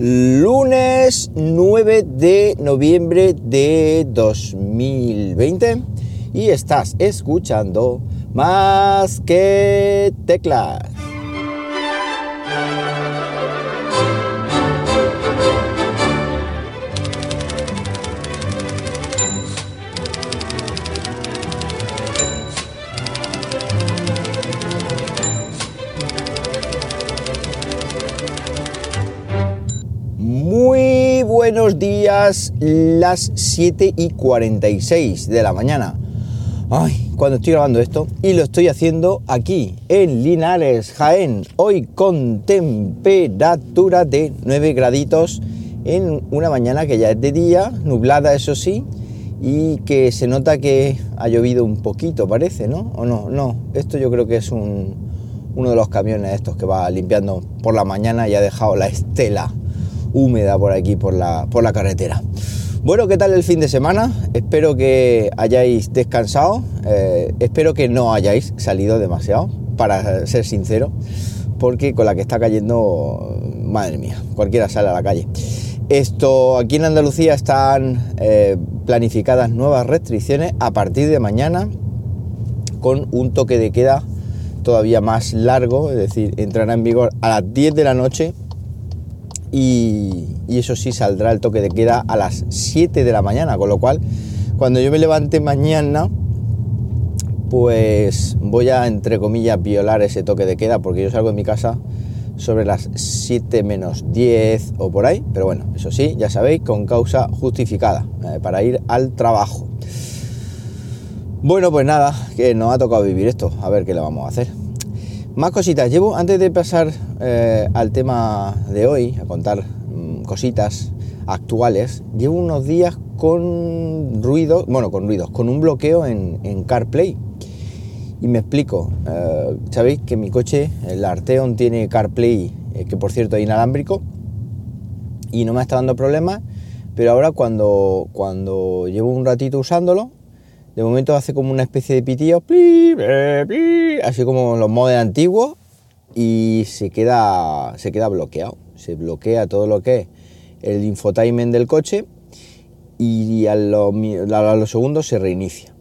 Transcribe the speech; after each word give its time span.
lunes 0.00 1.28
9 1.34 2.04
de 2.04 2.54
noviembre 2.60 3.34
de 3.34 4.06
2020 4.08 5.82
y 6.32 6.50
estás 6.50 6.94
escuchando 7.00 8.00
más 8.32 9.20
que 9.26 10.12
teclas. 10.24 10.97
Días, 31.76 32.52
las 32.60 33.32
7 33.34 33.94
y 33.96 34.10
46 34.10 35.28
de 35.28 35.42
la 35.42 35.52
mañana. 35.52 35.98
Ay, 36.70 37.10
cuando 37.16 37.36
estoy 37.36 37.54
grabando 37.54 37.80
esto 37.80 38.06
y 38.22 38.34
lo 38.34 38.44
estoy 38.44 38.68
haciendo 38.68 39.22
aquí 39.26 39.74
en 39.88 40.22
Linares, 40.22 40.92
Jaén, 40.92 41.42
hoy 41.56 41.88
con 41.94 42.42
temperatura 42.42 44.04
de 44.04 44.32
9 44.44 44.72
graditos 44.74 45.42
en 45.84 46.22
una 46.30 46.48
mañana 46.48 46.86
que 46.86 46.98
ya 46.98 47.10
es 47.10 47.20
de 47.20 47.32
día, 47.32 47.72
nublada 47.84 48.34
eso 48.34 48.54
sí, 48.54 48.84
y 49.42 49.78
que 49.78 50.12
se 50.12 50.28
nota 50.28 50.58
que 50.58 50.96
ha 51.16 51.28
llovido 51.28 51.64
un 51.64 51.78
poquito, 51.78 52.28
parece, 52.28 52.68
¿no? 52.68 52.92
¿O 52.94 53.04
no? 53.04 53.28
No, 53.30 53.56
esto 53.74 53.98
yo 53.98 54.10
creo 54.10 54.26
que 54.26 54.36
es 54.36 54.52
un, 54.52 54.94
uno 55.56 55.70
de 55.70 55.76
los 55.76 55.88
camiones 55.88 56.34
estos 56.34 56.56
que 56.56 56.66
va 56.66 56.88
limpiando 56.88 57.42
por 57.62 57.74
la 57.74 57.84
mañana 57.84 58.28
y 58.28 58.34
ha 58.34 58.40
dejado 58.40 58.76
la 58.76 58.86
estela 58.86 59.52
húmeda 60.12 60.58
por 60.58 60.72
aquí, 60.72 60.96
por 60.96 61.14
la, 61.14 61.46
por 61.50 61.62
la 61.62 61.72
carretera. 61.72 62.22
Bueno, 62.82 63.08
¿qué 63.08 63.18
tal 63.18 63.32
el 63.32 63.42
fin 63.42 63.60
de 63.60 63.68
semana? 63.68 64.12
Espero 64.34 64.76
que 64.76 65.30
hayáis 65.36 65.92
descansado, 65.92 66.62
eh, 66.86 67.34
espero 67.40 67.74
que 67.74 67.88
no 67.88 68.14
hayáis 68.14 68.54
salido 68.56 68.98
demasiado, 68.98 69.50
para 69.76 70.26
ser 70.26 70.44
sincero, 70.44 70.92
porque 71.58 71.94
con 71.94 72.06
la 72.06 72.14
que 72.14 72.20
está 72.20 72.38
cayendo, 72.38 73.40
madre 73.62 73.98
mía, 73.98 74.22
cualquiera 74.34 74.68
sale 74.68 74.88
a 74.88 74.92
la 74.92 75.02
calle. 75.02 75.26
Esto, 75.88 76.58
aquí 76.58 76.76
en 76.76 76.84
Andalucía 76.84 77.34
están 77.34 78.12
eh, 78.18 78.56
planificadas 78.86 79.50
nuevas 79.50 79.86
restricciones 79.86 80.52
a 80.60 80.70
partir 80.70 81.08
de 81.08 81.18
mañana 81.18 81.68
con 82.80 83.08
un 83.10 83.32
toque 83.32 83.58
de 83.58 83.70
queda 83.70 84.02
todavía 84.62 85.00
más 85.00 85.32
largo, 85.32 85.90
es 85.90 85.96
decir, 85.96 86.34
entrará 86.36 86.74
en 86.74 86.82
vigor 86.82 87.10
a 87.22 87.28
las 87.28 87.54
10 87.54 87.74
de 87.74 87.84
la 87.84 87.94
noche 87.94 88.34
y, 89.52 90.26
eso 90.48 90.76
sí 90.76 90.92
saldrá 90.92 91.30
el 91.32 91.40
toque 91.40 91.60
de 91.60 91.68
queda 91.68 92.04
a 92.08 92.16
las 92.16 92.44
7 92.48 93.04
de 93.04 93.12
la 93.12 93.22
mañana, 93.22 93.56
con 93.58 93.68
lo 93.68 93.78
cual 93.78 94.00
cuando 94.56 94.80
yo 94.80 94.90
me 94.90 94.98
levante 94.98 95.40
mañana 95.40 96.08
pues 97.48 98.36
voy 98.40 98.68
a 98.68 98.86
entre 98.86 99.18
comillas 99.18 99.62
violar 99.62 100.02
ese 100.02 100.22
toque 100.22 100.46
de 100.46 100.56
queda 100.56 100.80
porque 100.80 101.02
yo 101.02 101.10
salgo 101.10 101.28
de 101.28 101.34
mi 101.34 101.44
casa 101.44 101.78
sobre 102.36 102.64
las 102.64 102.88
7 102.94 103.62
menos 103.62 104.04
10 104.12 104.74
o 104.78 104.90
por 104.90 105.06
ahí, 105.06 105.24
pero 105.32 105.46
bueno, 105.46 105.66
eso 105.74 105.90
sí, 105.90 106.14
ya 106.18 106.30
sabéis, 106.30 106.62
con 106.62 106.86
causa 106.86 107.28
justificada, 107.28 108.06
eh, 108.24 108.38
para 108.40 108.62
ir 108.62 108.80
al 108.88 109.12
trabajo. 109.12 109.66
Bueno, 111.42 111.70
pues 111.70 111.86
nada, 111.86 112.14
que 112.36 112.54
nos 112.54 112.72
ha 112.72 112.78
tocado 112.78 113.02
vivir 113.02 113.28
esto, 113.28 113.52
a 113.62 113.68
ver 113.70 113.84
qué 113.84 113.94
le 113.94 114.00
vamos 114.00 114.24
a 114.24 114.28
hacer. 114.28 114.48
Más 115.34 115.52
cositas. 115.52 115.88
Llevo, 115.88 116.16
antes 116.16 116.40
de 116.40 116.50
pasar 116.50 116.92
eh, 117.20 117.68
al 117.74 117.90
tema 117.90 118.54
de 118.70 118.86
hoy, 118.86 119.16
a 119.20 119.24
contar 119.24 119.64
mm, 119.64 120.22
cositas 120.22 120.92
actuales, 121.26 122.04
llevo 122.16 122.36
unos 122.36 122.64
días 122.64 122.98
con 123.16 124.22
ruidos, 124.22 124.66
bueno, 124.66 124.90
con 124.90 125.06
ruidos, 125.06 125.30
con 125.30 125.48
un 125.48 125.60
bloqueo 125.60 126.06
en, 126.06 126.64
CarPlay. 126.64 127.16
Y 128.20 128.28
me 128.28 128.38
explico. 128.38 128.92
Eh, 129.06 129.56
Sabéis 129.70 130.00
que 130.06 130.16
mi 130.16 130.30
coche, 130.30 130.70
el 130.86 131.04
Arteon, 131.04 131.56
tiene 131.56 131.88
CarPlay, 131.88 132.52
eh, 132.74 132.84
que 132.84 132.96
por 132.96 133.12
cierto 133.12 133.36
es 133.36 133.42
inalámbrico, 133.42 134.02
y 135.30 135.44
no 135.44 135.52
me 135.52 135.62
está 135.62 135.76
dando 135.76 135.96
problemas, 135.96 136.40
pero 136.94 137.10
ahora 137.12 137.32
cuando, 137.32 138.08
cuando 138.12 138.88
llevo 138.88 139.10
un 139.10 139.24
ratito 139.24 139.58
usándolo, 139.58 140.10
de 140.76 140.84
momento 140.84 141.16
hace 141.16 141.34
como 141.34 141.50
una 141.50 141.64
especie 141.64 141.96
de 141.96 142.02
pitido, 142.02 142.42
así 144.04 144.24
como 144.24 144.56
los 144.56 144.68
modos 144.70 144.94
antiguos, 144.94 145.56
y 146.14 146.64
se 146.66 146.90
queda, 146.90 147.76
se 147.78 147.92
queda 147.92 148.08
bloqueado. 148.08 148.56
Se 148.76 148.94
bloquea 148.94 149.46
todo 149.46 149.66
lo 149.66 149.82
que 149.82 150.00
es 150.00 150.08
el 150.62 150.84
infotainment 150.84 151.52
del 151.52 151.66
coche 151.66 152.04
y 152.98 153.46
a 153.46 153.54
los, 153.54 154.70
segundos 154.70 155.06
se 155.06 155.18
reinicia. 155.18 155.74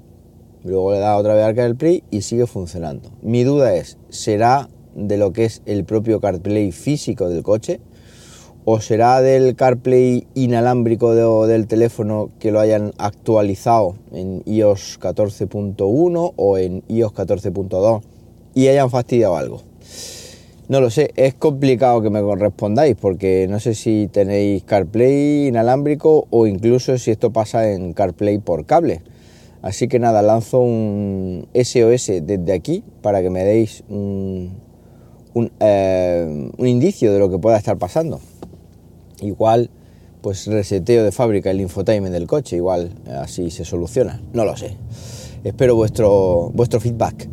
Luego 0.64 0.94
le 0.94 1.00
da 1.00 1.18
otra 1.18 1.34
vez 1.34 1.46
al 1.46 1.56
CarPlay 1.56 2.04
y 2.12 2.22
sigue 2.22 2.46
funcionando. 2.46 3.12
Mi 3.22 3.44
duda 3.44 3.74
es, 3.76 3.98
¿será 4.10 4.70
de 4.96 5.18
lo 5.18 5.32
que 5.32 5.46
es 5.46 5.62
el 5.66 5.86
propio 5.86 6.20
CarPlay 6.20 6.72
físico 6.72 7.30
del 7.30 7.44
coche? 7.44 7.80
¿O 8.66 8.82
será 8.82 9.22
del 9.22 9.56
CarPlay 9.56 10.28
inalámbrico 10.34 11.16
del 11.48 11.68
teléfono 11.68 12.32
que 12.38 12.52
lo 12.52 12.60
hayan 12.60 12.92
actualizado 12.98 13.96
en 14.12 14.44
iOS 14.46 15.00
14.1 15.00 16.34
o 16.36 16.58
en 16.58 16.84
iOS 16.90 17.14
14.2 17.14 18.02
y 18.54 18.68
hayan 18.68 18.90
fastidiado 18.90 19.38
algo? 19.38 19.62
No 20.70 20.82
lo 20.82 20.90
sé, 20.90 21.12
es 21.16 21.34
complicado 21.34 22.02
que 22.02 22.10
me 22.10 22.22
correspondáis 22.22 22.98
porque 22.98 23.48
no 23.50 23.58
sé 23.62 23.74
si 23.74 24.10
tenéis 24.12 24.64
CarPlay 24.64 25.48
inalámbrico 25.48 26.28
o 26.30 26.46
incluso 26.46 26.98
si 26.98 27.10
esto 27.10 27.32
pasa 27.32 27.72
en 27.72 27.94
CarPlay 27.94 28.40
por 28.40 28.66
cable. 28.66 29.02
Así 29.62 29.88
que 29.88 29.98
nada, 29.98 30.22
lanzo 30.22 30.60
un 30.60 31.48
SOS 31.54 32.22
desde 32.22 32.52
aquí 32.52 32.84
para 33.02 33.22
que 33.22 33.30
me 33.30 33.46
deis 33.46 33.86
un, 33.88 34.58
un 35.34 35.52
eh, 35.62 36.52
indicio 36.58 37.14
de 37.14 37.20
lo 37.20 37.30
que 37.30 37.40
pueda 37.40 37.56
estar 37.56 37.78
pasando. 37.78 38.20
Igual, 39.22 39.70
pues 40.22 40.48
reseteo 40.48 41.06
de 41.06 41.14
fábrica 41.14 41.50
el 41.50 41.62
infotainment 41.62 42.14
del 42.14 42.28
coche, 42.28 42.58
igual 42.58 42.92
así 43.22 43.52
se 43.52 43.64
soluciona, 43.64 44.22
no 44.34 44.44
lo 44.44 44.58
sé. 44.58 44.76
Espero 45.46 45.76
vuestro, 45.76 46.52
vuestro 46.54 46.82
feedback. 46.82 47.30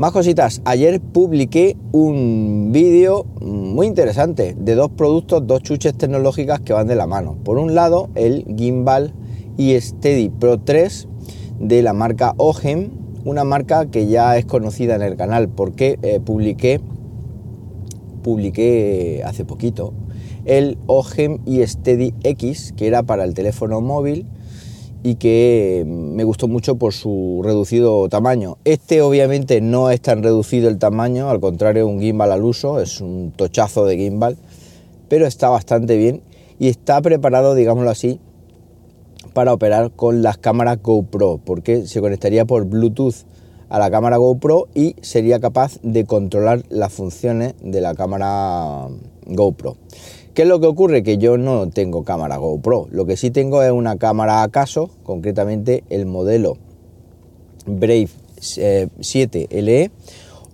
Más 0.00 0.12
cositas, 0.12 0.62
ayer 0.64 0.98
publiqué 0.98 1.76
un 1.92 2.70
vídeo 2.72 3.26
muy 3.42 3.86
interesante 3.86 4.56
de 4.58 4.74
dos 4.74 4.90
productos, 4.92 5.46
dos 5.46 5.62
chuches 5.62 5.92
tecnológicas 5.92 6.60
que 6.60 6.72
van 6.72 6.86
de 6.86 6.96
la 6.96 7.06
mano. 7.06 7.36
Por 7.44 7.58
un 7.58 7.74
lado, 7.74 8.08
el 8.14 8.46
Gimbal 8.56 9.12
y 9.58 9.78
Steady 9.78 10.30
Pro 10.30 10.58
3 10.58 11.06
de 11.58 11.82
la 11.82 11.92
marca 11.92 12.32
Ogem, 12.38 12.88
una 13.26 13.44
marca 13.44 13.90
que 13.90 14.06
ya 14.06 14.38
es 14.38 14.46
conocida 14.46 14.94
en 14.94 15.02
el 15.02 15.16
canal 15.16 15.50
porque 15.50 15.98
eh, 16.00 16.18
publiqué, 16.18 16.80
publiqué 18.22 19.22
hace 19.26 19.44
poquito 19.44 19.92
el 20.46 20.78
OGEM 20.86 21.40
y 21.44 21.66
Steady 21.66 22.14
X, 22.22 22.72
que 22.74 22.86
era 22.86 23.02
para 23.02 23.24
el 23.24 23.34
teléfono 23.34 23.82
móvil 23.82 24.26
y 25.02 25.14
que 25.14 25.84
me 25.86 26.24
gustó 26.24 26.48
mucho 26.48 26.76
por 26.76 26.92
su 26.92 27.40
reducido 27.42 28.08
tamaño. 28.08 28.58
Este 28.64 29.02
obviamente 29.02 29.60
no 29.60 29.90
es 29.90 30.00
tan 30.00 30.22
reducido 30.22 30.68
el 30.68 30.78
tamaño, 30.78 31.30
al 31.30 31.40
contrario 31.40 31.86
un 31.86 32.00
gimbal 32.00 32.32
al 32.32 32.44
uso, 32.44 32.80
es 32.80 33.00
un 33.00 33.32
tochazo 33.34 33.86
de 33.86 33.96
gimbal, 33.96 34.36
pero 35.08 35.26
está 35.26 35.48
bastante 35.48 35.96
bien 35.96 36.22
y 36.58 36.68
está 36.68 37.00
preparado, 37.00 37.54
digámoslo 37.54 37.90
así, 37.90 38.20
para 39.32 39.52
operar 39.52 39.92
con 39.92 40.22
las 40.22 40.38
cámaras 40.38 40.78
GoPro, 40.82 41.40
porque 41.44 41.86
se 41.86 42.00
conectaría 42.00 42.44
por 42.44 42.64
Bluetooth 42.64 43.24
a 43.70 43.78
la 43.78 43.90
cámara 43.90 44.16
GoPro 44.16 44.68
y 44.74 44.96
sería 45.00 45.40
capaz 45.40 45.78
de 45.82 46.04
controlar 46.04 46.64
las 46.68 46.92
funciones 46.92 47.54
de 47.62 47.80
la 47.80 47.94
cámara 47.94 48.88
GoPro. 49.26 49.76
¿Qué 50.34 50.42
es 50.42 50.48
lo 50.48 50.60
que 50.60 50.68
ocurre? 50.68 51.02
Que 51.02 51.18
yo 51.18 51.38
no 51.38 51.70
tengo 51.70 52.04
cámara 52.04 52.36
GoPro. 52.36 52.86
Lo 52.92 53.04
que 53.04 53.16
sí 53.16 53.32
tengo 53.32 53.64
es 53.64 53.72
una 53.72 53.96
cámara 53.96 54.44
acaso, 54.44 54.88
concretamente 55.02 55.82
el 55.90 56.06
modelo 56.06 56.56
Brave 57.66 58.08
7 58.38 59.48
eh, 59.50 59.62
LE, 59.62 59.90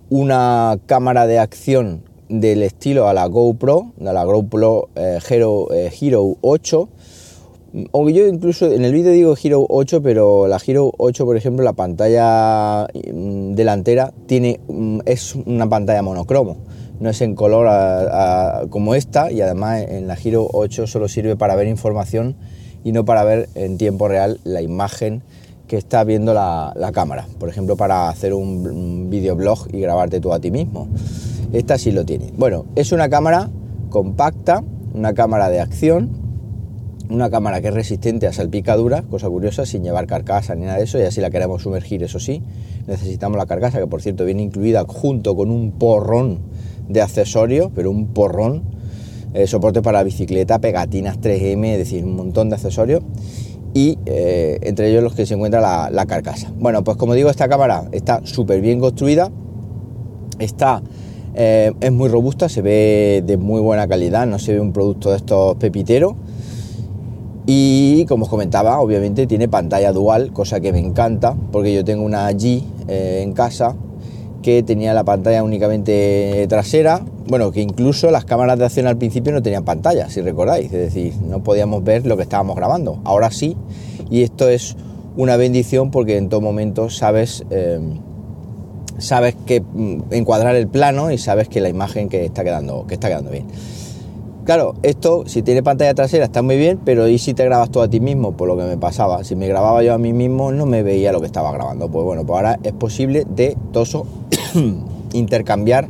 una 0.09 0.79
cámara 0.87 1.27
de 1.27 1.37
acción 1.37 2.01
del 2.27 2.63
estilo 2.63 3.07
a 3.07 3.13
la 3.13 3.27
GoPro, 3.27 3.91
a 4.03 4.13
la 4.13 4.23
GoPro 4.23 4.89
eh, 4.95 5.19
Hero, 5.29 5.67
eh, 5.71 5.91
Hero 6.01 6.37
8. 6.41 6.89
Aunque 7.93 8.13
yo 8.13 8.25
incluso 8.25 8.71
en 8.71 8.83
el 8.83 8.93
vídeo 8.93 9.11
digo 9.11 9.35
Hero 9.41 9.63
8, 9.69 10.01
pero 10.01 10.47
la 10.47 10.59
Hero 10.65 10.91
8, 10.97 11.23
por 11.23 11.37
ejemplo, 11.37 11.63
la 11.63 11.73
pantalla 11.73 12.87
mm, 13.13 13.53
delantera 13.53 14.11
tiene, 14.25 14.59
mm, 14.67 15.01
es 15.05 15.35
una 15.35 15.69
pantalla 15.69 16.01
monocromo 16.01 16.57
no 16.99 17.09
es 17.09 17.21
en 17.21 17.35
color 17.35 17.67
como 18.69 18.95
esta 18.95 19.31
y 19.31 19.41
además 19.41 19.83
en 19.87 20.07
la 20.07 20.15
Giro 20.15 20.47
8 20.51 20.87
solo 20.87 21.07
sirve 21.07 21.35
para 21.35 21.55
ver 21.55 21.67
información 21.67 22.35
y 22.83 22.91
no 22.91 23.05
para 23.05 23.23
ver 23.23 23.49
en 23.55 23.77
tiempo 23.77 24.07
real 24.07 24.39
la 24.43 24.61
imagen 24.61 25.21
que 25.67 25.77
está 25.77 26.03
viendo 26.03 26.33
la, 26.33 26.91
cámara. 26.93 27.27
Por 27.39 27.49
ejemplo, 27.49 27.75
para 27.75 28.09
hacer 28.09 28.33
un, 28.33 29.09
videoblog 29.09 29.67
y 29.73 29.81
grabarte 29.81 30.19
tú 30.19 30.33
a 30.33 30.39
ti 30.39 30.51
mismo. 30.51 30.87
Esta 31.51 31.77
sí 31.77 31.91
lo 31.91 32.05
tiene. 32.05 32.31
Bueno, 32.37 32.65
es 32.75 32.91
una 32.91 33.09
cámara 33.09 33.49
compacta, 33.89 34.63
una 34.93 35.13
cámara 35.13 35.49
de 35.49 35.59
acción, 35.59 36.09
una 37.09 37.29
cámara 37.29 37.61
que 37.61 37.67
es 37.67 37.73
resistente 37.73 38.27
a 38.27 38.33
salpicadura, 38.33 39.03
cosa 39.03 39.27
curiosa, 39.27 39.65
sin 39.65 39.83
llevar 39.83 40.07
carcasa 40.07 40.55
ni 40.55 40.65
nada 40.65 40.77
de 40.77 40.85
eso, 40.85 40.99
y 40.99 41.03
así 41.03 41.21
la 41.21 41.29
queremos 41.29 41.63
sumergir, 41.63 42.03
eso 42.03 42.19
sí, 42.19 42.43
necesitamos 42.85 43.37
la 43.37 43.45
carcasa, 43.45 43.79
que 43.79 43.87
por 43.87 44.01
cierto 44.01 44.25
viene 44.25 44.43
incluida 44.43 44.83
junto 44.87 45.35
con 45.35 45.51
un 45.51 45.71
porrón 45.71 46.39
de 46.89 47.01
accesorios, 47.01 47.71
pero 47.75 47.91
un 47.91 48.07
porrón, 48.07 48.63
eh, 49.33 49.47
soporte 49.47 49.81
para 49.81 50.03
bicicleta, 50.03 50.59
pegatinas 50.59 51.19
3M, 51.19 51.73
es 51.73 51.77
decir, 51.77 52.03
un 52.03 52.15
montón 52.15 52.49
de 52.49 52.55
accesorios, 52.55 53.03
y 53.73 53.99
eh, 54.05 54.59
entre 54.63 54.89
ellos 54.89 55.03
los 55.03 55.13
que 55.13 55.25
se 55.25 55.35
encuentra 55.35 55.61
la, 55.61 55.89
la 55.91 56.05
carcasa. 56.05 56.51
Bueno, 56.57 56.83
pues 56.83 56.97
como 56.97 57.13
digo, 57.13 57.29
esta 57.29 57.47
cámara 57.47 57.89
está 57.91 58.21
súper 58.25 58.61
bien 58.61 58.79
construida, 58.79 59.31
está 60.39 60.81
eh, 61.39 61.71
es 61.81 61.91
muy 61.91 62.09
robusta, 62.09 62.49
se 62.49 62.63
ve 62.63 63.23
de 63.23 63.37
muy 63.37 63.61
buena 63.61 63.87
calidad, 63.87 64.25
no 64.25 64.39
se 64.39 64.53
ve 64.53 64.59
un 64.59 64.73
producto 64.73 65.11
de 65.11 65.17
estos 65.17 65.55
pepiteros. 65.57 66.15
Y 67.45 68.05
como 68.05 68.23
os 68.23 68.29
comentaba, 68.29 68.79
obviamente 68.79 69.27
tiene 69.27 69.47
pantalla 69.47 69.93
dual, 69.93 70.33
cosa 70.33 70.59
que 70.59 70.73
me 70.73 70.79
encanta, 70.79 71.35
porque 71.51 71.75
yo 71.75 71.85
tengo 71.85 72.03
una 72.03 72.29
G 72.31 72.63
eh, 72.87 73.21
en 73.23 73.33
casa 73.33 73.75
que 74.41 74.63
tenía 74.63 74.93
la 74.93 75.03
pantalla 75.03 75.43
únicamente 75.43 76.45
trasera, 76.49 77.01
bueno, 77.27 77.51
que 77.51 77.61
incluso 77.61 78.11
las 78.11 78.25
cámaras 78.25 78.59
de 78.59 78.65
acción 78.65 78.87
al 78.87 78.97
principio 78.97 79.33
no 79.33 79.41
tenían 79.41 79.65
pantalla, 79.65 80.09
si 80.09 80.21
recordáis, 80.21 80.65
es 80.65 80.93
decir, 80.93 81.13
no 81.21 81.43
podíamos 81.43 81.83
ver 81.83 82.05
lo 82.05 82.17
que 82.17 82.23
estábamos 82.23 82.55
grabando. 82.55 82.99
Ahora 83.03 83.31
sí, 83.31 83.57
y 84.09 84.23
esto 84.23 84.47
es 84.49 84.75
una 85.15 85.37
bendición 85.37 85.91
porque 85.91 86.17
en 86.17 86.29
todo 86.29 86.41
momento 86.41 86.89
sabes 86.89 87.43
eh, 87.49 87.79
sabes 88.97 89.35
que 89.45 89.61
mm, 89.61 90.11
encuadrar 90.11 90.55
el 90.55 90.67
plano 90.67 91.11
y 91.11 91.17
sabes 91.17 91.47
que 91.47 91.61
la 91.61 91.69
imagen 91.69 92.09
que 92.09 92.25
está 92.25 92.43
quedando, 92.43 92.85
que 92.87 92.95
está 92.95 93.07
quedando 93.07 93.31
bien. 93.31 93.45
Claro, 94.47 94.75
esto 94.81 95.23
si 95.27 95.41
tiene 95.41 95.61
pantalla 95.61 95.93
trasera 95.93 96.23
está 96.23 96.41
muy 96.41 96.55
bien, 96.55 96.79
pero 96.85 97.09
¿y 97.09 97.17
si 97.17 97.33
te 97.33 97.43
grabas 97.43 97.69
tú 97.69 97.81
a 97.81 97.89
ti 97.89 97.99
mismo? 97.99 98.31
Por 98.31 98.47
lo 98.47 98.55
que 98.55 98.63
me 98.63 98.77
pasaba, 98.77 99.25
si 99.25 99.35
me 99.35 99.45
grababa 99.45 99.83
yo 99.83 99.93
a 99.93 99.97
mí 99.97 100.13
mismo 100.13 100.53
no 100.53 100.65
me 100.65 100.83
veía 100.83 101.11
lo 101.11 101.19
que 101.19 101.25
estaba 101.25 101.51
grabando. 101.51 101.89
Pues 101.89 102.05
bueno, 102.05 102.25
pues 102.25 102.37
ahora 102.37 102.59
es 102.63 102.71
posible 102.71 103.25
de 103.29 103.57
toso 103.73 104.07
intercambiar 105.11 105.89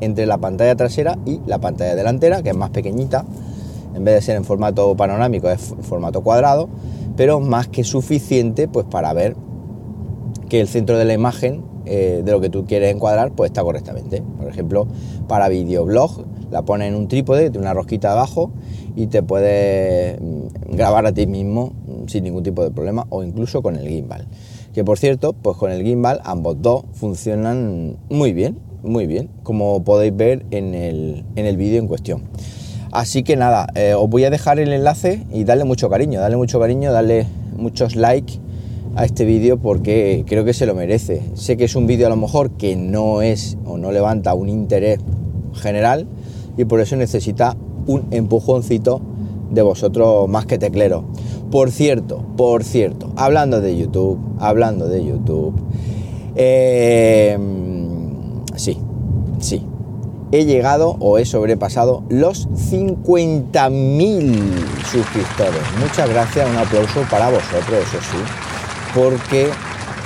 entre 0.00 0.24
la 0.24 0.38
pantalla 0.38 0.74
trasera 0.76 1.18
y 1.26 1.42
la 1.44 1.58
pantalla 1.58 1.94
delantera, 1.94 2.42
que 2.42 2.48
es 2.48 2.56
más 2.56 2.70
pequeñita, 2.70 3.26
en 3.94 4.02
vez 4.02 4.14
de 4.14 4.22
ser 4.22 4.36
en 4.36 4.44
formato 4.44 4.96
panorámico 4.96 5.50
es 5.50 5.74
formato 5.82 6.22
cuadrado, 6.22 6.70
pero 7.18 7.38
más 7.38 7.68
que 7.68 7.84
suficiente 7.84 8.66
pues 8.66 8.86
para 8.86 9.12
ver 9.12 9.36
que 10.48 10.62
el 10.62 10.68
centro 10.68 10.96
de 10.96 11.04
la 11.04 11.12
imagen 11.12 11.64
eh, 11.84 12.22
de 12.24 12.32
lo 12.32 12.40
que 12.40 12.48
tú 12.48 12.64
quieres 12.64 12.94
encuadrar, 12.94 13.32
pues 13.32 13.50
está 13.50 13.62
correctamente. 13.62 14.22
Por 14.38 14.48
ejemplo, 14.48 14.86
para 15.28 15.50
videoblog, 15.50 16.24
la 16.50 16.62
pones 16.62 16.88
en 16.88 16.94
un 16.94 17.08
trípode, 17.08 17.50
tiene 17.50 17.66
una 17.66 17.74
rosquita 17.74 18.12
abajo 18.12 18.50
y 18.96 19.06
te 19.06 19.22
puedes 19.22 20.20
mm, 20.20 20.76
grabar 20.76 21.06
a 21.06 21.12
ti 21.12 21.26
mismo 21.26 21.72
mm, 21.86 22.08
sin 22.08 22.24
ningún 22.24 22.42
tipo 22.42 22.62
de 22.62 22.70
problema 22.70 23.06
o 23.10 23.22
incluso 23.22 23.62
con 23.62 23.76
el 23.76 23.88
gimbal. 23.88 24.26
Que 24.74 24.84
por 24.84 24.98
cierto, 24.98 25.32
pues 25.32 25.56
con 25.56 25.70
el 25.70 25.82
gimbal 25.82 26.20
ambos 26.24 26.60
dos 26.60 26.84
funcionan 26.92 27.96
muy 28.08 28.32
bien, 28.32 28.58
muy 28.82 29.06
bien, 29.06 29.28
como 29.42 29.82
podéis 29.84 30.16
ver 30.16 30.46
en 30.50 30.74
el, 30.74 31.24
en 31.36 31.46
el 31.46 31.56
vídeo 31.56 31.78
en 31.78 31.86
cuestión. 31.86 32.22
Así 32.92 33.22
que 33.22 33.36
nada, 33.36 33.68
eh, 33.74 33.94
os 33.94 34.08
voy 34.10 34.24
a 34.24 34.30
dejar 34.30 34.58
el 34.58 34.72
enlace 34.72 35.24
y 35.32 35.44
darle 35.44 35.64
mucho 35.64 35.88
cariño, 35.88 36.20
darle 36.20 36.36
mucho 36.36 36.58
cariño, 36.58 36.92
darle 36.92 37.26
muchos 37.56 37.94
likes 37.94 38.40
a 38.96 39.04
este 39.04 39.24
vídeo 39.24 39.58
porque 39.58 40.24
creo 40.26 40.44
que 40.44 40.52
se 40.52 40.66
lo 40.66 40.74
merece. 40.74 41.22
Sé 41.34 41.56
que 41.56 41.64
es 41.64 41.76
un 41.76 41.86
vídeo 41.86 42.06
a 42.06 42.10
lo 42.10 42.16
mejor 42.16 42.50
que 42.52 42.74
no 42.74 43.22
es 43.22 43.56
o 43.64 43.78
no 43.78 43.92
levanta 43.92 44.34
un 44.34 44.48
interés 44.48 44.98
general 45.54 46.08
y 46.60 46.64
por 46.66 46.80
eso 46.80 46.96
necesita 46.96 47.56
un 47.86 48.08
empujoncito 48.10 49.00
de 49.50 49.62
vosotros 49.62 50.28
más 50.28 50.44
que 50.46 50.58
teclero. 50.58 51.04
Por 51.50 51.70
cierto, 51.70 52.22
por 52.36 52.64
cierto, 52.64 53.10
hablando 53.16 53.60
de 53.60 53.76
YouTube, 53.76 54.18
hablando 54.38 54.86
de 54.88 55.04
YouTube, 55.04 55.54
eh, 56.36 57.38
sí, 58.56 58.78
sí, 59.38 59.62
he 60.32 60.44
llegado 60.44 60.96
o 61.00 61.18
he 61.18 61.24
sobrepasado 61.24 62.04
los 62.08 62.48
50.000 62.50 64.32
suscriptores. 64.84 65.62
Muchas 65.80 66.08
gracias, 66.10 66.48
un 66.48 66.56
aplauso 66.58 67.00
para 67.10 67.30
vosotros, 67.30 67.80
eso 67.88 67.98
sí 68.00 68.18
porque 68.94 69.50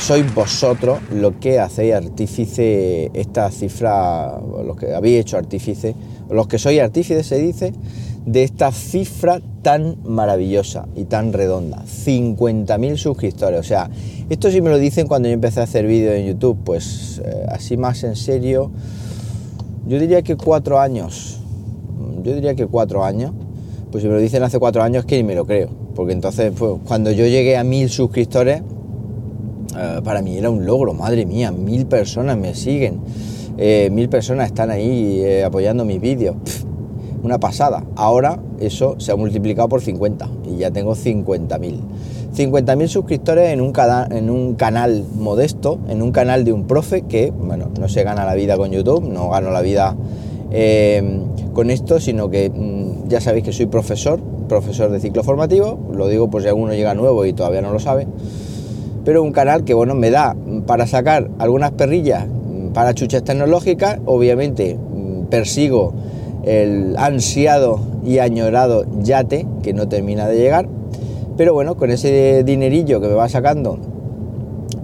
sois 0.05 0.35
vosotros 0.35 0.99
lo 1.11 1.41
que 1.41 1.59
hacéis 1.59 1.95
artífice 1.95 3.11
esta 3.15 3.51
cifra, 3.51 4.39
los 4.63 4.77
que 4.77 4.93
habéis 4.93 5.21
hecho 5.21 5.39
artífice, 5.39 5.95
los 6.29 6.47
que 6.47 6.59
sois 6.59 6.79
artífices 6.79 7.27
se 7.27 7.39
dice, 7.39 7.73
de 8.27 8.43
esta 8.43 8.71
cifra 8.71 9.41
tan 9.63 9.97
maravillosa 10.05 10.87
y 10.95 11.05
tan 11.05 11.33
redonda. 11.33 11.83
50.000 11.87 12.97
suscriptores. 12.99 13.59
O 13.59 13.63
sea, 13.63 13.89
esto 14.29 14.51
sí 14.51 14.61
me 14.61 14.69
lo 14.69 14.77
dicen 14.77 15.07
cuando 15.07 15.29
yo 15.29 15.33
empecé 15.33 15.61
a 15.61 15.63
hacer 15.63 15.87
vídeos 15.87 16.17
en 16.17 16.27
YouTube, 16.27 16.59
pues 16.63 17.23
eh, 17.25 17.47
así 17.49 17.79
más 17.79 18.05
en 18.05 18.15
serio, 18.15 18.71
yo 19.87 19.99
diría 19.99 20.21
que 20.21 20.37
cuatro 20.37 20.81
años. 20.81 21.41
Yo 22.23 22.35
diría 22.35 22.55
que 22.55 22.67
cuatro 22.67 23.07
años. 23.07 23.33
Pues 23.91 24.03
si 24.03 24.09
me 24.09 24.17
lo 24.17 24.21
dicen 24.21 24.43
hace 24.43 24.59
cuatro 24.59 24.83
años 24.83 25.07
que 25.07 25.17
ni 25.17 25.25
me 25.25 25.35
lo 25.35 25.47
creo. 25.47 25.71
Porque 25.95 26.13
entonces, 26.13 26.53
pues, 26.55 26.75
cuando 26.87 27.11
yo 27.11 27.25
llegué 27.27 27.57
a 27.57 27.65
mil 27.65 27.89
suscriptores, 27.89 28.61
eh, 29.77 30.01
para 30.03 30.23
mí 30.23 30.37
era 30.37 30.51
un 30.51 30.65
logro, 30.65 30.95
madre 30.95 31.27
mía, 31.27 31.51
mil 31.51 31.87
personas 31.87 32.37
me 32.37 32.55
siguen, 32.55 33.01
eh, 33.59 33.89
mil 33.91 34.09
personas 34.09 34.47
están 34.47 34.71
ahí 34.71 35.21
eh, 35.21 35.45
apoyando 35.45 35.85
mis 35.85 36.01
vídeos, 36.01 36.37
una 37.23 37.39
pasada. 37.39 37.85
Ahora 37.97 38.39
eso 38.61 38.97
se 38.99 39.13
ha 39.13 39.17
multiplicado 39.17 39.69
por 39.69 39.81
50 39.81 40.29
y 40.51 40.59
ya 40.59 40.71
tengo 40.71 40.95
50.000. 40.95 41.81
50.000 42.37 42.89
suscriptores 42.89 43.51
en 43.51 43.61
un, 43.61 43.73
en 44.11 44.31
un 44.31 44.55
canal 44.55 45.05
modesto, 45.17 45.79
en 45.89 46.03
un 46.03 46.11
canal 46.11 46.45
de 46.45 46.53
un 46.53 46.67
profe 46.67 47.03
que, 47.03 47.31
bueno, 47.31 47.71
no 47.79 47.89
se 47.89 48.03
gana 48.03 48.25
la 48.25 48.35
vida 48.35 48.57
con 48.57 48.71
YouTube, 48.71 49.09
no 49.09 49.29
gano 49.31 49.51
la 49.51 49.63
vida 49.63 49.97
con 51.53 51.71
esto, 51.71 51.99
sino 51.99 52.31
que 52.31 52.51
mm, 52.51 53.09
ya 53.09 53.21
sabéis 53.21 53.45
que 53.45 53.53
soy 53.53 53.67
profesor, 53.67 54.21
profesor 54.49 54.91
de 54.91 55.01
ciclo 55.01 55.25
formativo, 55.25 55.79
lo 55.93 56.07
digo 56.07 56.31
por 56.31 56.43
si 56.43 56.49
alguno 56.49 56.75
llega 56.75 56.95
nuevo 56.95 57.25
y 57.25 57.33
todavía 57.33 57.61
no 57.61 57.73
lo 57.73 57.81
sabe 57.81 58.07
pero 59.05 59.23
un 59.23 59.33
canal 59.33 59.65
que 59.65 59.75
bueno 59.75 59.95
me 59.95 60.11
da 60.11 60.35
para 60.67 60.87
sacar 60.87 61.31
algunas 61.39 61.73
perrillas 61.73 62.27
para 62.73 62.93
chuchas 62.93 63.23
tecnológicas, 63.23 63.99
obviamente 64.05 64.77
mm, 64.77 65.27
persigo 65.27 65.93
el 66.45 66.97
ansiado 66.99 67.81
y 68.05 68.19
añorado 68.19 68.85
yate 69.01 69.47
que 69.63 69.73
no 69.73 69.89
termina 69.89 70.27
de 70.27 70.37
llegar, 70.37 70.69
pero 71.37 71.55
bueno, 71.55 71.77
con 71.77 71.91
ese 71.91 72.43
dinerillo 72.45 73.01
que 73.01 73.09
me 73.09 73.15
va 73.15 73.29
sacando 73.29 73.79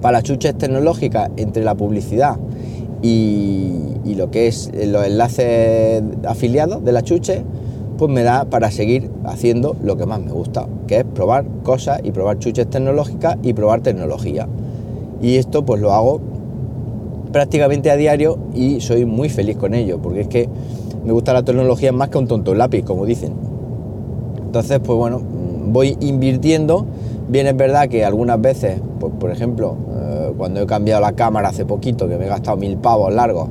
para 0.00 0.22
chuches 0.22 0.56
tecnológicas 0.56 1.30
entre 1.36 1.64
la 1.64 1.74
publicidad 1.74 2.36
y 3.02 4.14
lo 4.16 4.30
que 4.30 4.46
es 4.46 4.70
los 4.74 5.06
enlaces 5.06 6.02
afiliados 6.26 6.84
de 6.84 6.92
la 6.92 7.02
chuche, 7.02 7.42
pues 8.00 8.10
me 8.10 8.22
da 8.22 8.46
para 8.46 8.70
seguir 8.70 9.10
haciendo 9.24 9.76
lo 9.82 9.98
que 9.98 10.06
más 10.06 10.22
me 10.22 10.32
gusta, 10.32 10.66
que 10.86 11.00
es 11.00 11.04
probar 11.04 11.44
cosas 11.62 12.00
y 12.02 12.12
probar 12.12 12.38
chuches 12.38 12.66
tecnológicas 12.70 13.36
y 13.42 13.52
probar 13.52 13.82
tecnología. 13.82 14.48
Y 15.20 15.36
esto 15.36 15.66
pues 15.66 15.82
lo 15.82 15.92
hago 15.92 16.18
prácticamente 17.30 17.90
a 17.90 17.96
diario 17.96 18.38
y 18.54 18.80
soy 18.80 19.04
muy 19.04 19.28
feliz 19.28 19.58
con 19.58 19.74
ello, 19.74 19.98
porque 20.00 20.22
es 20.22 20.28
que 20.28 20.48
me 21.04 21.12
gusta 21.12 21.34
la 21.34 21.42
tecnología 21.42 21.92
más 21.92 22.08
que 22.08 22.16
un 22.16 22.26
tonto 22.26 22.54
lápiz, 22.54 22.84
como 22.84 23.04
dicen. 23.04 23.34
Entonces, 24.46 24.80
pues 24.82 24.96
bueno, 24.96 25.20
voy 25.66 25.98
invirtiendo. 26.00 26.86
Bien 27.28 27.48
es 27.48 27.56
verdad 27.58 27.90
que 27.90 28.06
algunas 28.06 28.40
veces, 28.40 28.80
pues 28.98 29.12
por 29.20 29.30
ejemplo, 29.30 29.76
eh, 29.94 30.32
cuando 30.38 30.62
he 30.62 30.66
cambiado 30.66 31.02
la 31.02 31.12
cámara 31.12 31.50
hace 31.50 31.66
poquito, 31.66 32.08
que 32.08 32.16
me 32.16 32.24
he 32.24 32.28
gastado 32.28 32.56
mil 32.56 32.78
pavos 32.78 33.12
largos, 33.12 33.50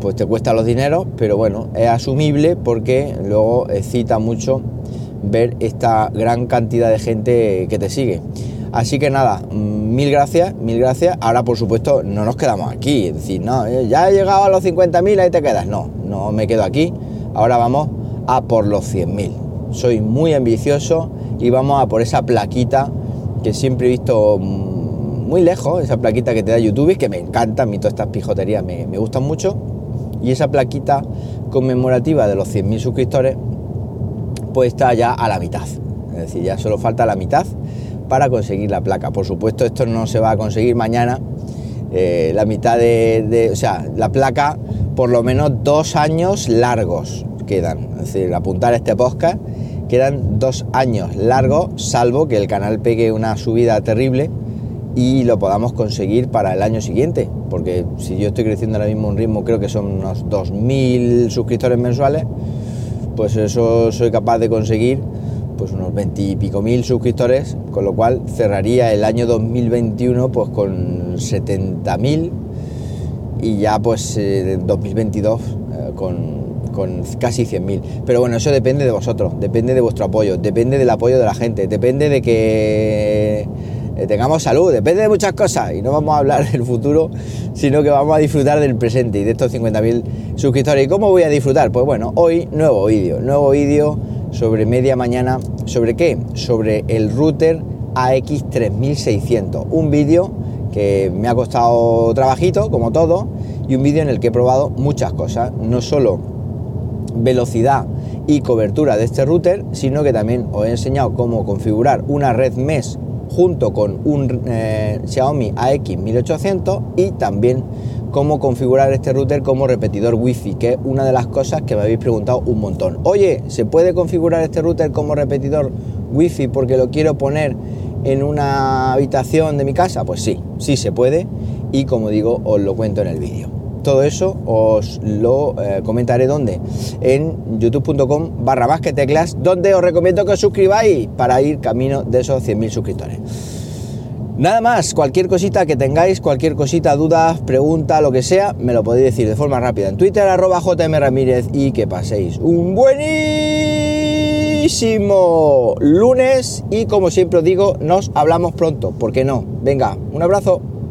pues 0.00 0.16
te 0.16 0.26
cuesta 0.26 0.52
los 0.52 0.64
dineros, 0.64 1.06
pero 1.16 1.36
bueno, 1.36 1.68
es 1.74 1.88
asumible 1.88 2.56
porque 2.56 3.14
luego 3.22 3.68
excita 3.68 4.18
mucho 4.18 4.62
ver 5.22 5.56
esta 5.60 6.10
gran 6.12 6.46
cantidad 6.46 6.90
de 6.90 6.98
gente 6.98 7.66
que 7.68 7.78
te 7.78 7.90
sigue. 7.90 8.20
Así 8.72 8.98
que 8.98 9.10
nada, 9.10 9.40
mil 9.50 10.10
gracias, 10.10 10.54
mil 10.54 10.78
gracias. 10.78 11.16
Ahora, 11.20 11.42
por 11.42 11.56
supuesto, 11.56 12.02
no 12.02 12.24
nos 12.24 12.36
quedamos 12.36 12.70
aquí. 12.70 13.08
Es 13.08 13.14
decir, 13.14 13.40
no, 13.40 13.66
eh, 13.66 13.88
ya 13.88 14.08
he 14.08 14.12
llegado 14.12 14.44
a 14.44 14.48
los 14.50 14.62
50.000, 14.64 15.20
ahí 15.20 15.30
te 15.30 15.40
quedas. 15.40 15.66
No, 15.66 15.88
no 16.04 16.32
me 16.32 16.46
quedo 16.46 16.64
aquí. 16.64 16.92
Ahora 17.34 17.56
vamos 17.56 17.88
a 18.26 18.42
por 18.42 18.66
los 18.66 18.94
100.000. 18.94 19.72
Soy 19.72 20.00
muy 20.00 20.34
ambicioso 20.34 21.10
y 21.38 21.50
vamos 21.50 21.82
a 21.82 21.86
por 21.86 22.02
esa 22.02 22.22
plaquita 22.22 22.90
que 23.42 23.54
siempre 23.54 23.86
he 23.86 23.90
visto 23.90 24.38
muy 24.38 25.42
lejos, 25.42 25.82
esa 25.82 25.96
plaquita 25.98 26.34
que 26.34 26.42
te 26.42 26.50
da 26.50 26.58
YouTube, 26.58 26.96
que 26.96 27.08
me 27.08 27.18
encanta, 27.18 27.62
a 27.62 27.66
mí 27.66 27.78
todas 27.78 27.92
estas 27.92 28.08
pijoterías 28.08 28.64
me, 28.64 28.86
me 28.86 28.98
gustan 28.98 29.22
mucho 29.22 29.77
y 30.22 30.30
esa 30.30 30.48
plaquita 30.48 31.02
conmemorativa 31.50 32.26
de 32.26 32.34
los 32.34 32.54
100.000 32.54 32.78
suscriptores 32.78 33.36
pues 34.52 34.68
está 34.68 34.94
ya 34.94 35.12
a 35.12 35.28
la 35.28 35.38
mitad. 35.38 35.66
Es 36.12 36.16
decir, 36.16 36.42
ya 36.42 36.58
solo 36.58 36.78
falta 36.78 37.06
la 37.06 37.16
mitad 37.16 37.46
para 38.08 38.28
conseguir 38.28 38.70
la 38.70 38.80
placa. 38.80 39.10
Por 39.10 39.26
supuesto, 39.26 39.64
esto 39.64 39.86
no 39.86 40.06
se 40.06 40.18
va 40.20 40.32
a 40.32 40.36
conseguir 40.36 40.74
mañana. 40.74 41.20
la 41.90 42.44
mitad 42.44 42.78
de, 42.78 43.50
o 43.52 43.56
sea, 43.56 43.86
la 43.96 44.10
placa 44.10 44.58
por 44.96 45.10
lo 45.10 45.22
menos 45.22 45.52
dos 45.62 45.96
años 45.96 46.48
largos. 46.48 47.24
quedan. 47.46 47.78
Es 48.00 48.12
decir, 48.12 48.34
apuntar 48.34 48.74
este 48.74 48.96
podcast, 48.96 49.38
quedan 49.88 50.38
dos 50.38 50.66
años 50.72 51.14
largos, 51.16 51.70
salvo 51.76 52.28
que 52.28 52.36
el 52.36 52.46
canal 52.46 52.80
pegue 52.80 53.12
una 53.12 53.36
subida 53.36 53.80
terrible 53.80 54.30
y 54.98 55.22
lo 55.22 55.38
podamos 55.38 55.74
conseguir 55.74 56.26
para 56.26 56.54
el 56.54 56.60
año 56.60 56.80
siguiente. 56.80 57.30
Porque 57.50 57.84
si 57.98 58.18
yo 58.18 58.28
estoy 58.28 58.42
creciendo 58.42 58.78
ahora 58.78 58.88
mismo 58.88 59.06
un 59.06 59.16
ritmo, 59.16 59.44
creo 59.44 59.60
que 59.60 59.68
son 59.68 59.86
unos 59.86 60.26
2.000 60.26 61.30
suscriptores 61.30 61.78
mensuales, 61.78 62.24
pues 63.14 63.36
eso 63.36 63.92
soy 63.92 64.10
capaz 64.10 64.38
de 64.38 64.48
conseguir 64.48 64.98
pues 65.56 65.70
unos 65.70 65.94
20 65.94 66.22
y 66.22 66.36
pico 66.36 66.62
mil 66.62 66.82
suscriptores, 66.82 67.56
con 67.70 67.84
lo 67.84 67.92
cual 67.92 68.22
cerraría 68.26 68.92
el 68.92 69.04
año 69.04 69.26
2021 69.26 70.32
pues 70.32 70.48
con 70.50 71.14
70.000 71.14 72.30
y 73.40 73.56
ya 73.58 73.78
pues 73.78 74.16
en 74.16 74.66
2022 74.66 75.40
eh, 75.40 75.90
con, 75.94 76.70
con, 76.72 77.02
casi 77.20 77.44
100.000. 77.44 77.82
Pero 78.04 78.18
bueno, 78.18 78.36
eso 78.36 78.50
depende 78.50 78.84
de 78.84 78.90
vosotros, 78.90 79.34
depende 79.38 79.74
de 79.74 79.80
vuestro 79.80 80.06
apoyo, 80.06 80.38
depende 80.38 80.76
del 80.76 80.90
apoyo 80.90 81.20
de 81.20 81.24
la 81.24 81.34
gente, 81.34 81.68
depende 81.68 82.08
de 82.08 82.20
que 82.20 83.48
eh, 83.98 84.06
tengamos 84.06 84.44
salud, 84.44 84.72
depende 84.72 85.02
de 85.02 85.08
muchas 85.08 85.32
cosas 85.32 85.74
y 85.74 85.82
no 85.82 85.90
vamos 85.90 86.14
a 86.14 86.18
hablar 86.18 86.50
del 86.52 86.64
futuro, 86.64 87.10
sino 87.52 87.82
que 87.82 87.90
vamos 87.90 88.14
a 88.14 88.18
disfrutar 88.18 88.60
del 88.60 88.76
presente 88.76 89.18
y 89.18 89.24
de 89.24 89.32
estos 89.32 89.52
50.000 89.52 90.36
suscriptores. 90.36 90.86
¿Y 90.86 90.88
cómo 90.88 91.10
voy 91.10 91.24
a 91.24 91.28
disfrutar? 91.28 91.72
Pues 91.72 91.84
bueno, 91.84 92.12
hoy 92.14 92.48
nuevo 92.52 92.86
vídeo, 92.86 93.20
nuevo 93.20 93.50
vídeo 93.50 93.98
sobre 94.30 94.66
media 94.66 94.94
mañana, 94.94 95.40
¿sobre 95.64 95.96
qué? 95.96 96.16
Sobre 96.34 96.84
el 96.86 97.10
router 97.10 97.60
AX3600, 97.94 99.66
un 99.68 99.90
vídeo 99.90 100.30
que 100.72 101.10
me 101.12 101.26
ha 101.26 101.34
costado 101.34 102.14
trabajito, 102.14 102.70
como 102.70 102.92
todo, 102.92 103.26
y 103.66 103.74
un 103.74 103.82
vídeo 103.82 104.02
en 104.02 104.10
el 104.10 104.20
que 104.20 104.28
he 104.28 104.32
probado 104.32 104.70
muchas 104.70 105.12
cosas, 105.12 105.52
no 105.60 105.80
solo 105.80 106.20
velocidad 107.16 107.86
y 108.28 108.42
cobertura 108.42 108.96
de 108.96 109.04
este 109.04 109.24
router, 109.24 109.64
sino 109.72 110.04
que 110.04 110.12
también 110.12 110.46
os 110.52 110.66
he 110.66 110.70
enseñado 110.70 111.14
cómo 111.14 111.44
configurar 111.44 112.04
una 112.06 112.32
red 112.32 112.54
mesh 112.54 112.96
junto 113.28 113.72
con 113.72 114.00
un 114.04 114.42
eh, 114.46 115.00
Xiaomi 115.06 115.52
AX1800 115.52 116.82
y 116.96 117.10
también 117.12 117.64
cómo 118.10 118.38
configurar 118.38 118.92
este 118.92 119.12
router 119.12 119.42
como 119.42 119.66
repetidor 119.66 120.14
wifi, 120.14 120.54
que 120.54 120.70
es 120.70 120.78
una 120.84 121.04
de 121.04 121.12
las 121.12 121.26
cosas 121.26 121.62
que 121.62 121.76
me 121.76 121.82
habéis 121.82 121.98
preguntado 121.98 122.42
un 122.44 122.60
montón. 122.60 122.98
Oye, 123.04 123.42
¿se 123.48 123.66
puede 123.66 123.94
configurar 123.94 124.42
este 124.42 124.62
router 124.62 124.92
como 124.92 125.14
repetidor 125.14 125.70
wifi 126.12 126.48
porque 126.48 126.76
lo 126.76 126.90
quiero 126.90 127.18
poner 127.18 127.56
en 128.04 128.22
una 128.22 128.92
habitación 128.92 129.58
de 129.58 129.64
mi 129.64 129.74
casa? 129.74 130.04
Pues 130.04 130.22
sí, 130.22 130.40
sí 130.58 130.76
se 130.76 130.92
puede 130.92 131.26
y 131.72 131.84
como 131.84 132.08
digo, 132.08 132.40
os 132.44 132.60
lo 132.60 132.74
cuento 132.74 133.02
en 133.02 133.08
el 133.08 133.18
vídeo. 133.18 133.57
Todo 133.88 134.02
eso 134.02 134.36
os 134.44 135.00
lo 135.02 135.54
eh, 135.58 135.80
comentaré 135.82 136.26
donde 136.26 136.60
en 137.00 137.58
youtube.com 137.58 138.44
barra 138.44 138.76
teclas 138.80 139.38
donde 139.42 139.74
os 139.74 139.80
recomiendo 139.80 140.26
que 140.26 140.32
os 140.32 140.40
suscribáis 140.40 141.08
para 141.16 141.40
ir 141.40 141.58
camino 141.60 142.02
de 142.02 142.20
esos 142.20 142.46
100.000 142.46 142.68
suscriptores. 142.68 143.18
Nada 144.36 144.60
más, 144.60 144.92
cualquier 144.92 145.26
cosita 145.26 145.64
que 145.64 145.74
tengáis, 145.74 146.20
cualquier 146.20 146.54
cosita, 146.54 146.96
duda, 146.96 147.34
pregunta, 147.46 148.02
lo 148.02 148.12
que 148.12 148.22
sea, 148.22 148.52
me 148.58 148.74
lo 148.74 148.84
podéis 148.84 149.06
decir 149.06 149.26
de 149.26 149.36
forma 149.36 149.58
rápida 149.58 149.88
en 149.88 149.96
Twitter, 149.96 150.28
arroba 150.28 150.60
JM 150.60 150.92
Ramírez 150.92 151.46
y 151.54 151.72
que 151.72 151.86
paséis 151.86 152.36
un 152.42 152.74
buenísimo 152.74 153.06
lunes 155.80 156.62
y 156.70 156.84
como 156.84 157.10
siempre 157.10 157.38
os 157.38 157.44
digo, 157.44 157.78
nos 157.80 158.10
hablamos 158.12 158.52
pronto, 158.52 158.90
¿por 158.90 159.12
qué 159.12 159.24
no? 159.24 159.46
Venga, 159.62 159.96
un 160.12 160.22
abrazo. 160.22 160.60